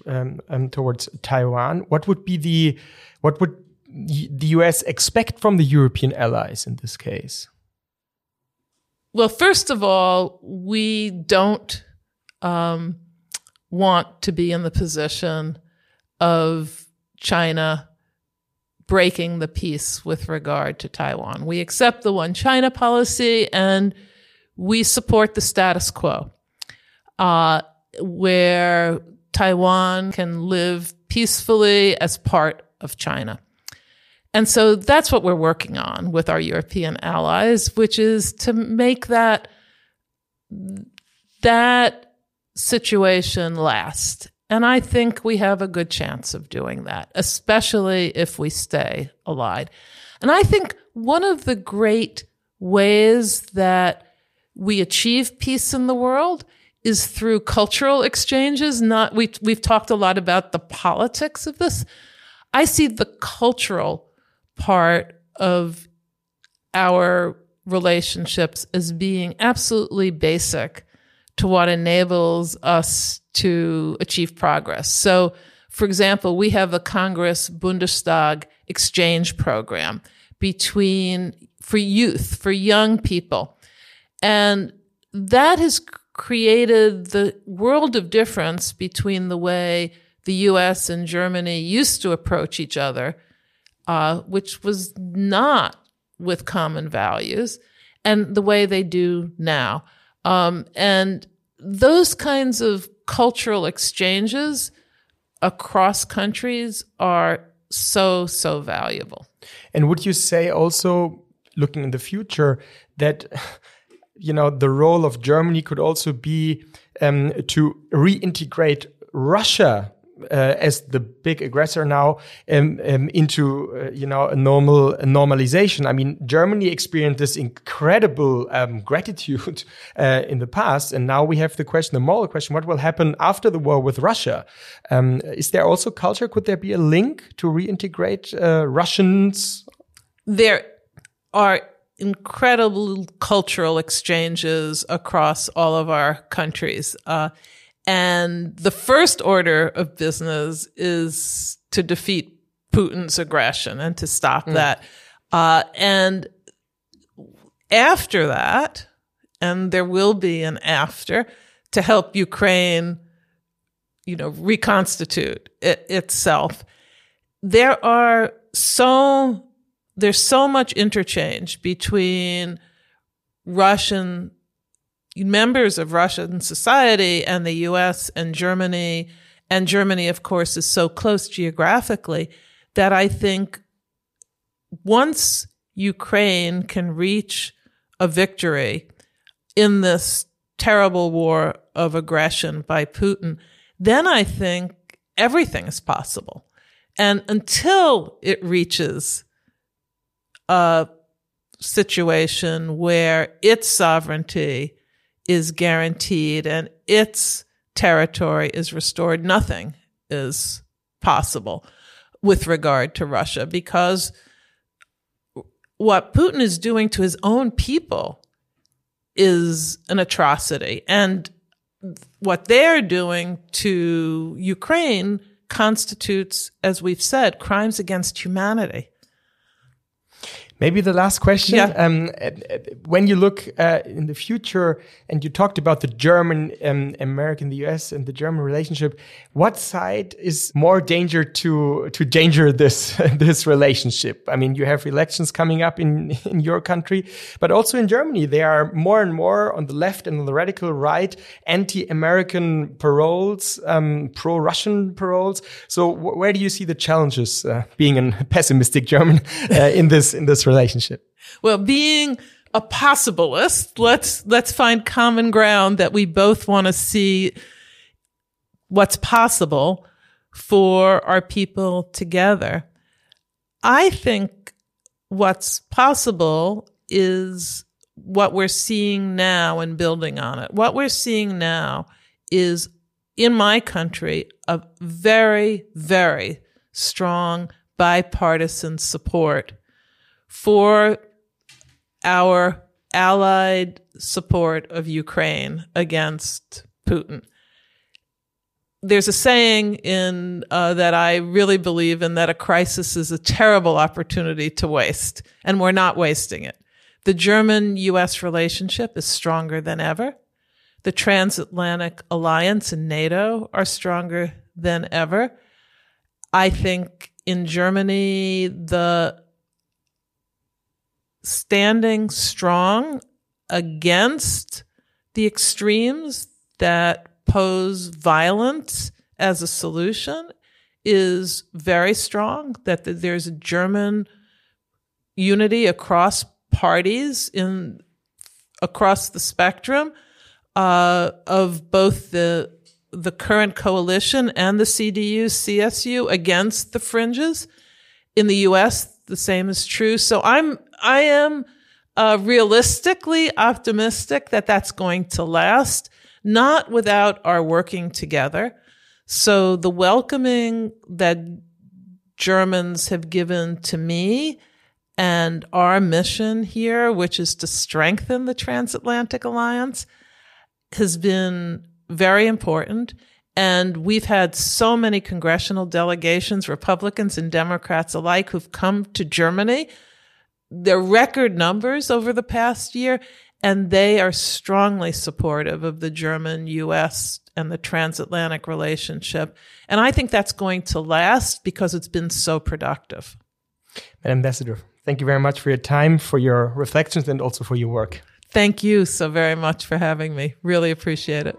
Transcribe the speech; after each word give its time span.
um, 0.05 0.39
um, 0.49 0.69
towards 0.69 1.09
Taiwan, 1.21 1.81
what 1.89 2.07
would 2.07 2.25
be 2.25 2.37
the 2.37 2.79
what 3.21 3.39
would 3.39 3.55
the 3.87 4.47
US 4.47 4.81
expect 4.83 5.39
from 5.39 5.57
the 5.57 5.63
European 5.63 6.13
allies 6.13 6.65
in 6.65 6.77
this 6.77 6.97
case? 6.97 7.47
Well, 9.13 9.29
first 9.29 9.69
of 9.69 9.83
all, 9.83 10.39
we 10.41 11.11
don't 11.11 11.83
um, 12.41 12.95
want 13.69 14.21
to 14.21 14.31
be 14.31 14.51
in 14.53 14.63
the 14.63 14.71
position 14.71 15.59
of 16.19 16.85
China 17.17 17.89
breaking 18.91 19.39
the 19.39 19.47
peace 19.47 20.03
with 20.03 20.27
regard 20.27 20.77
to 20.77 20.89
Taiwan. 20.89 21.45
We 21.45 21.61
accept 21.61 22.03
the 22.03 22.11
one 22.11 22.33
China 22.33 22.69
policy 22.69 23.47
and 23.53 23.95
we 24.57 24.83
support 24.83 25.33
the 25.33 25.39
status 25.39 25.89
quo, 25.91 26.29
uh, 27.17 27.61
where 28.01 28.99
Taiwan 29.31 30.11
can 30.11 30.41
live 30.41 30.93
peacefully 31.07 31.97
as 32.01 32.17
part 32.17 32.63
of 32.81 32.97
China. 32.97 33.39
And 34.33 34.45
so 34.45 34.75
that's 34.75 35.09
what 35.09 35.23
we're 35.23 35.35
working 35.35 35.77
on 35.77 36.11
with 36.11 36.29
our 36.29 36.41
European 36.41 36.97
allies, 37.01 37.73
which 37.77 37.97
is 37.97 38.33
to 38.39 38.51
make 38.51 39.07
that, 39.07 39.47
that 41.43 42.13
situation 42.57 43.55
last. 43.55 44.30
And 44.51 44.65
I 44.65 44.81
think 44.81 45.23
we 45.23 45.37
have 45.37 45.61
a 45.61 45.67
good 45.67 45.89
chance 45.89 46.33
of 46.33 46.49
doing 46.49 46.83
that, 46.83 47.09
especially 47.15 48.09
if 48.09 48.37
we 48.37 48.49
stay 48.49 49.09
allied. 49.25 49.69
And 50.21 50.29
I 50.29 50.43
think 50.43 50.75
one 50.91 51.23
of 51.23 51.45
the 51.45 51.55
great 51.55 52.25
ways 52.59 53.43
that 53.53 54.13
we 54.53 54.81
achieve 54.81 55.39
peace 55.39 55.73
in 55.73 55.87
the 55.87 55.95
world 55.95 56.43
is 56.83 57.07
through 57.07 57.39
cultural 57.39 58.03
exchanges. 58.03 58.81
Not 58.81 59.15
we 59.15 59.31
we've 59.41 59.61
talked 59.61 59.89
a 59.89 59.95
lot 59.95 60.17
about 60.17 60.51
the 60.51 60.59
politics 60.59 61.47
of 61.47 61.57
this. 61.57 61.85
I 62.53 62.65
see 62.65 62.87
the 62.87 63.05
cultural 63.21 64.09
part 64.57 65.21
of 65.37 65.87
our 66.73 67.37
relationships 67.65 68.65
as 68.73 68.91
being 68.91 69.33
absolutely 69.39 70.09
basic 70.11 70.85
to 71.37 71.47
what 71.47 71.69
enables 71.69 72.57
us 72.61 73.20
to 73.33 73.97
achieve 73.99 74.35
progress. 74.35 74.89
So, 74.89 75.33
for 75.69 75.85
example, 75.85 76.35
we 76.35 76.49
have 76.49 76.73
a 76.73 76.79
Congress 76.79 77.49
Bundestag 77.49 78.43
exchange 78.67 79.37
program 79.37 80.01
between 80.39 81.33
for 81.61 81.77
youth, 81.77 82.35
for 82.41 82.51
young 82.51 82.97
people. 82.99 83.57
And 84.21 84.73
that 85.13 85.59
has 85.59 85.79
created 86.13 87.07
the 87.07 87.35
world 87.45 87.95
of 87.95 88.09
difference 88.09 88.73
between 88.73 89.29
the 89.29 89.37
way 89.37 89.93
the 90.25 90.33
US 90.33 90.89
and 90.89 91.07
Germany 91.07 91.59
used 91.59 92.01
to 92.01 92.11
approach 92.11 92.59
each 92.59 92.77
other, 92.77 93.17
uh, 93.87 94.19
which 94.21 94.63
was 94.63 94.93
not 94.97 95.75
with 96.19 96.45
common 96.45 96.87
values, 96.87 97.59
and 98.05 98.35
the 98.35 98.41
way 98.41 98.65
they 98.65 98.83
do 98.83 99.31
now. 99.37 99.83
Um, 100.23 100.65
and 100.75 101.25
those 101.57 102.13
kinds 102.13 102.61
of 102.61 102.87
cultural 103.11 103.65
exchanges 103.65 104.71
across 105.41 106.05
countries 106.05 106.85
are 106.97 107.43
so, 107.69 108.25
so 108.25 108.61
valuable. 108.61 109.27
And 109.73 109.89
would 109.89 110.05
you 110.05 110.13
say 110.13 110.49
also, 110.49 111.21
looking 111.57 111.83
in 111.83 111.91
the 111.91 111.99
future, 111.99 112.59
that 112.97 113.25
you 114.15 114.31
know 114.31 114.49
the 114.49 114.69
role 114.69 115.05
of 115.05 115.21
Germany 115.21 115.61
could 115.61 115.79
also 115.79 116.13
be 116.13 116.63
um, 117.01 117.33
to 117.47 117.75
reintegrate 117.91 118.85
Russia 119.11 119.91
uh, 120.31 120.55
as 120.59 120.81
the 120.81 120.99
big 120.99 121.41
aggressor 121.41 121.85
now 121.85 122.17
um, 122.51 122.79
um, 122.85 123.09
into 123.09 123.71
uh, 123.75 123.91
you 123.91 124.05
know 124.05 124.27
a 124.27 124.35
normal 124.35 124.93
a 124.93 125.05
normalization. 125.05 125.85
I 125.85 125.93
mean, 125.93 126.17
Germany 126.25 126.67
experienced 126.67 127.19
this 127.19 127.35
incredible 127.35 128.47
um, 128.51 128.81
gratitude 128.81 129.63
uh, 129.97 130.23
in 130.27 130.39
the 130.39 130.47
past, 130.47 130.93
and 130.93 131.07
now 131.07 131.23
we 131.23 131.37
have 131.37 131.55
the 131.55 131.65
question, 131.65 131.95
the 131.95 131.99
moral 131.99 132.27
question: 132.27 132.53
What 132.53 132.65
will 132.65 132.77
happen 132.77 133.15
after 133.19 133.49
the 133.49 133.59
war 133.59 133.79
with 133.79 133.99
Russia? 133.99 134.45
Um, 134.89 135.21
is 135.23 135.51
there 135.51 135.65
also 135.65 135.91
culture? 135.91 136.27
Could 136.27 136.45
there 136.45 136.57
be 136.57 136.73
a 136.73 136.77
link 136.77 137.23
to 137.37 137.47
reintegrate 137.47 138.33
uh, 138.41 138.67
Russians? 138.67 139.65
There 140.25 140.65
are 141.33 141.61
incredible 142.01 143.05
cultural 143.19 143.77
exchanges 143.77 144.83
across 144.89 145.49
all 145.49 145.75
of 145.75 145.89
our 145.89 146.15
countries. 146.29 146.95
And 147.87 148.55
the 148.57 148.71
first 148.71 149.21
order 149.21 149.67
of 149.67 149.97
business 149.97 150.67
is 150.75 151.57
to 151.71 151.81
defeat 151.81 152.39
Putin's 152.71 153.19
aggression 153.19 153.79
and 153.79 153.97
to 153.97 154.07
stop 154.07 154.47
mm. 154.47 154.53
that. 154.53 154.83
Uh, 155.31 155.63
and 155.75 156.27
after 157.71 158.27
that, 158.27 158.87
and 159.39 159.71
there 159.71 159.85
will 159.85 160.13
be 160.13 160.43
an 160.43 160.57
after 160.59 161.25
to 161.71 161.81
help 161.81 162.15
Ukraine, 162.15 162.99
you 164.05 164.15
know, 164.15 164.29
reconstitute 164.29 165.49
it, 165.61 165.85
itself. 165.89 166.63
There 167.41 167.83
are 167.83 168.33
so 168.53 169.45
there's 169.97 170.21
so 170.21 170.47
much 170.47 170.73
interchange 170.73 171.61
between 171.61 172.59
Russian 173.45 174.31
members 175.15 175.77
of 175.77 175.93
Russian 175.93 176.41
society 176.41 177.25
and 177.25 177.45
the 177.45 177.65
US 177.67 178.09
and 178.09 178.33
Germany. 178.33 179.09
And 179.49 179.67
Germany, 179.67 180.07
of 180.07 180.23
course, 180.23 180.55
is 180.55 180.65
so 180.65 180.87
close 180.87 181.27
geographically 181.27 182.29
that 182.75 182.93
I 182.93 183.07
think 183.07 183.61
once 184.83 185.47
Ukraine 185.73 186.63
can 186.63 186.91
reach 186.91 187.53
a 187.99 188.07
victory 188.07 188.87
in 189.55 189.81
this 189.81 190.25
terrible 190.57 191.11
war 191.11 191.55
of 191.75 191.95
aggression 191.95 192.61
by 192.61 192.85
Putin, 192.85 193.37
then 193.79 194.07
I 194.07 194.23
think 194.23 194.73
everything 195.17 195.67
is 195.67 195.79
possible. 195.79 196.45
And 196.97 197.23
until 197.27 198.17
it 198.21 198.43
reaches 198.43 199.23
a 200.47 200.87
situation 201.59 202.77
where 202.77 203.33
its 203.41 203.67
sovereignty 203.67 204.75
is 205.27 205.51
guaranteed 205.51 206.47
and 206.47 206.69
its 206.87 207.45
territory 207.75 208.49
is 208.53 208.73
restored, 208.73 209.23
nothing 209.23 209.75
is 210.09 210.61
possible 211.01 211.65
with 212.21 212.47
regard 212.47 212.95
to 212.95 213.05
Russia 213.05 213.45
because 213.45 214.11
what 215.77 216.13
Putin 216.13 216.41
is 216.41 216.59
doing 216.59 216.89
to 216.89 217.01
his 217.01 217.17
own 217.23 217.49
people 217.49 218.23
is 219.15 219.79
an 219.89 219.97
atrocity. 219.97 220.83
And 220.87 221.29
what 222.19 222.47
they're 222.47 222.83
doing 222.83 223.39
to 223.53 224.35
Ukraine 224.37 225.19
constitutes, 225.49 226.51
as 226.63 226.81
we've 226.81 227.01
said, 227.01 227.39
crimes 227.39 227.79
against 227.79 228.23
humanity. 228.23 228.90
Maybe 230.61 230.79
the 230.79 230.93
last 230.93 231.19
question. 231.19 231.55
Yeah. 231.55 231.73
Um, 231.75 232.11
when 232.85 233.07
you 233.07 233.15
look 233.15 233.49
uh, 233.57 233.79
in 233.83 234.05
the 234.05 234.13
future, 234.13 234.79
and 235.09 235.23
you 235.23 235.29
talked 235.31 235.57
about 235.57 235.81
the 235.81 235.87
German, 235.87 236.51
um, 236.63 236.95
American, 236.99 237.49
the 237.49 237.65
US, 237.65 237.91
and 237.91 238.05
the 238.05 238.13
German 238.13 238.41
relationship, 238.41 238.99
what 239.33 239.57
side 239.57 240.13
is 240.19 240.51
more 240.53 240.79
danger 240.79 241.23
to 241.23 241.89
to 241.89 242.05
danger 242.05 242.53
this 242.53 242.95
this 243.17 243.47
relationship? 243.47 244.29
I 244.31 244.35
mean, 244.35 244.53
you 244.53 244.65
have 244.65 244.85
elections 244.85 245.31
coming 245.31 245.63
up 245.63 245.79
in 245.79 246.11
in 246.25 246.41
your 246.41 246.61
country, 246.61 247.05
but 247.39 247.49
also 247.49 247.79
in 247.79 247.87
Germany, 247.87 248.27
there 248.27 248.51
are 248.51 248.71
more 248.71 249.01
and 249.01 249.15
more 249.15 249.53
on 249.53 249.65
the 249.65 249.73
left 249.73 250.05
and 250.05 250.19
on 250.19 250.25
the 250.27 250.33
radical 250.33 250.71
right 250.71 251.15
anti-American 251.47 252.75
paroles, 252.77 253.59
um, 253.65 254.11
pro-Russian 254.13 254.93
paroles. 254.93 255.41
So, 255.67 255.89
where 255.89 256.31
do 256.31 256.39
you 256.39 256.49
see 256.49 256.65
the 256.65 256.75
challenges 256.75 257.45
uh, 257.45 257.63
being 257.77 257.97
a 257.97 258.25
pessimistic 258.29 258.85
German 258.85 259.21
uh, 259.49 259.71
in 259.73 259.87
this 259.87 260.13
in 260.13 260.27
this? 260.27 260.50
Relationship? 260.51 261.05
Well, 261.41 261.57
being 261.57 262.17
a 262.53 262.61
possibilist, 262.61 263.79
let's 263.79 264.25
let's 264.25 264.51
find 264.51 264.85
common 264.85 265.31
ground 265.31 265.77
that 265.77 265.93
we 265.93 266.05
both 266.05 266.47
want 266.47 266.67
to 266.67 266.73
see 266.73 267.33
what's 268.67 268.97
possible 268.97 269.85
for 270.33 271.03
our 271.05 271.21
people 271.21 271.83
together. 271.93 272.63
I 273.63 273.89
think 273.89 274.53
what's 275.09 275.59
possible 275.59 276.69
is 276.89 277.65
what 277.95 278.33
we're 278.33 278.47
seeing 278.47 279.15
now 279.15 279.59
and 279.59 279.77
building 279.77 280.19
on 280.19 280.39
it. 280.39 280.53
What 280.53 280.73
we're 280.73 280.89
seeing 280.89 281.37
now 281.37 281.85
is 282.31 282.69
in 283.17 283.33
my 283.33 283.59
country 283.59 284.29
a 284.47 284.61
very, 284.79 285.65
very 285.75 286.39
strong 286.71 287.49
bipartisan 287.77 288.77
support 288.77 289.53
for 290.31 290.97
our 292.05 292.63
allied 292.93 293.81
support 293.97 294.71
of 294.71 294.87
Ukraine 294.87 295.65
against 295.75 296.65
Putin. 296.87 297.21
There's 298.81 299.09
a 299.09 299.13
saying 299.13 299.75
in 299.75 300.45
uh, 300.49 300.73
that 300.75 300.93
I 300.93 301.17
really 301.17 301.57
believe 301.57 302.01
in 302.01 302.15
that 302.15 302.29
a 302.29 302.33
crisis 302.33 302.95
is 302.95 303.11
a 303.11 303.19
terrible 303.19 303.75
opportunity 303.75 304.49
to 304.51 304.69
waste, 304.69 305.21
and 305.43 305.59
we're 305.59 305.73
not 305.73 305.97
wasting 305.97 306.43
it. 306.43 306.55
The 307.03 307.13
German-U.S. 307.13 308.23
relationship 308.23 308.97
is 308.97 309.05
stronger 309.05 309.59
than 309.59 309.81
ever. 309.81 310.15
The 310.83 310.93
transatlantic 310.93 312.01
alliance 312.09 312.71
and 312.71 312.87
NATO 312.87 313.49
are 313.53 313.65
stronger 313.65 314.33
than 314.55 314.87
ever. 314.93 315.37
I 316.31 316.49
think 316.49 317.11
in 317.25 317.45
Germany, 317.45 318.47
the 318.47 319.21
standing 321.23 322.09
strong 322.09 323.01
against 323.49 324.63
the 325.13 325.25
extremes 325.25 326.27
that 326.59 327.25
pose 327.25 327.87
violence 327.87 328.91
as 329.19 329.41
a 329.41 329.47
solution 329.47 330.29
is 330.83 331.43
very 331.53 331.93
strong, 331.93 332.55
that 332.63 332.83
there's 332.83 333.27
a 333.27 333.31
German 333.31 334.07
unity 335.15 335.65
across 335.67 336.25
parties 336.51 337.29
in 337.29 337.79
across 338.61 339.09
the 339.09 339.19
spectrum 339.19 339.91
uh, 340.55 341.11
of 341.27 341.71
both 341.71 342.11
the 342.11 342.51
the 342.91 343.11
current 343.11 343.55
coalition 343.55 344.31
and 344.31 344.59
the 344.59 344.65
CDU, 344.65 345.25
CSU 345.25 346.09
against 346.09 346.73
the 346.73 346.79
fringes. 346.79 347.47
In 348.17 348.27
the 348.27 348.35
U.S., 348.37 348.97
the 349.05 349.15
same 349.15 349.47
is 349.47 349.65
true. 349.65 349.97
So 349.97 350.21
I'm 350.21 350.59
I 350.81 351.01
am 351.01 351.45
uh, 351.95 352.17
realistically 352.21 353.35
optimistic 353.37 354.29
that 354.29 354.45
that's 354.45 354.71
going 354.71 355.05
to 355.05 355.23
last, 355.23 355.89
not 356.23 356.71
without 356.71 357.19
our 357.25 357.43
working 357.43 357.91
together. 357.91 358.55
So 359.05 359.55
the 359.55 359.69
welcoming 359.69 360.71
that 360.89 361.17
Germans 362.17 362.89
have 362.89 363.09
given 363.09 363.61
to 363.63 363.77
me 363.77 364.39
and 364.97 365.45
our 365.51 365.81
mission 365.81 366.43
here, 366.43 366.91
which 366.91 367.19
is 367.19 367.35
to 367.35 367.47
strengthen 367.47 368.25
the 368.25 368.35
transatlantic 368.35 369.23
alliance, 369.23 369.85
has 370.73 370.97
been 370.97 371.65
very 371.89 372.27
important. 372.27 372.93
And 373.35 373.77
we've 373.77 374.05
had 374.05 374.35
so 374.35 374.77
many 374.77 375.01
congressional 375.01 375.65
delegations, 375.65 376.47
Republicans 376.47 377.17
and 377.17 377.31
Democrats 377.31 377.93
alike, 377.93 378.29
who've 378.29 378.51
come 378.51 378.85
to 378.93 379.03
Germany 379.03 379.69
their 380.51 380.79
record 380.79 381.37
numbers 381.37 381.89
over 381.89 382.11
the 382.13 382.23
past 382.23 382.75
year, 382.75 382.99
and 383.41 383.71
they 383.71 383.99
are 383.99 384.11
strongly 384.11 384.91
supportive 384.91 385.63
of 385.63 385.79
the 385.79 385.89
German 385.89 386.45
US 386.47 387.21
and 387.35 387.51
the 387.51 387.57
transatlantic 387.57 388.47
relationship. 388.47 389.35
And 389.67 389.79
I 389.79 389.91
think 389.91 390.11
that's 390.11 390.33
going 390.33 390.63
to 390.63 390.81
last 390.81 391.43
because 391.43 391.73
it's 391.73 391.87
been 391.87 392.09
so 392.09 392.39
productive. 392.39 393.17
Madam 394.03 394.19
Ambassador, 394.19 394.57
thank 394.85 394.99
you 394.99 395.07
very 395.07 395.19
much 395.19 395.39
for 395.39 395.49
your 395.49 395.57
time, 395.57 395.97
for 395.97 396.19
your 396.19 396.47
reflections, 396.55 397.07
and 397.07 397.21
also 397.21 397.43
for 397.43 397.55
your 397.55 397.69
work. 397.69 398.01
Thank 398.29 398.63
you 398.63 398.85
so 398.85 399.09
very 399.09 399.35
much 399.35 399.65
for 399.65 399.77
having 399.77 400.15
me. 400.15 400.35
Really 400.43 400.71
appreciate 400.71 401.27
it. 401.27 401.37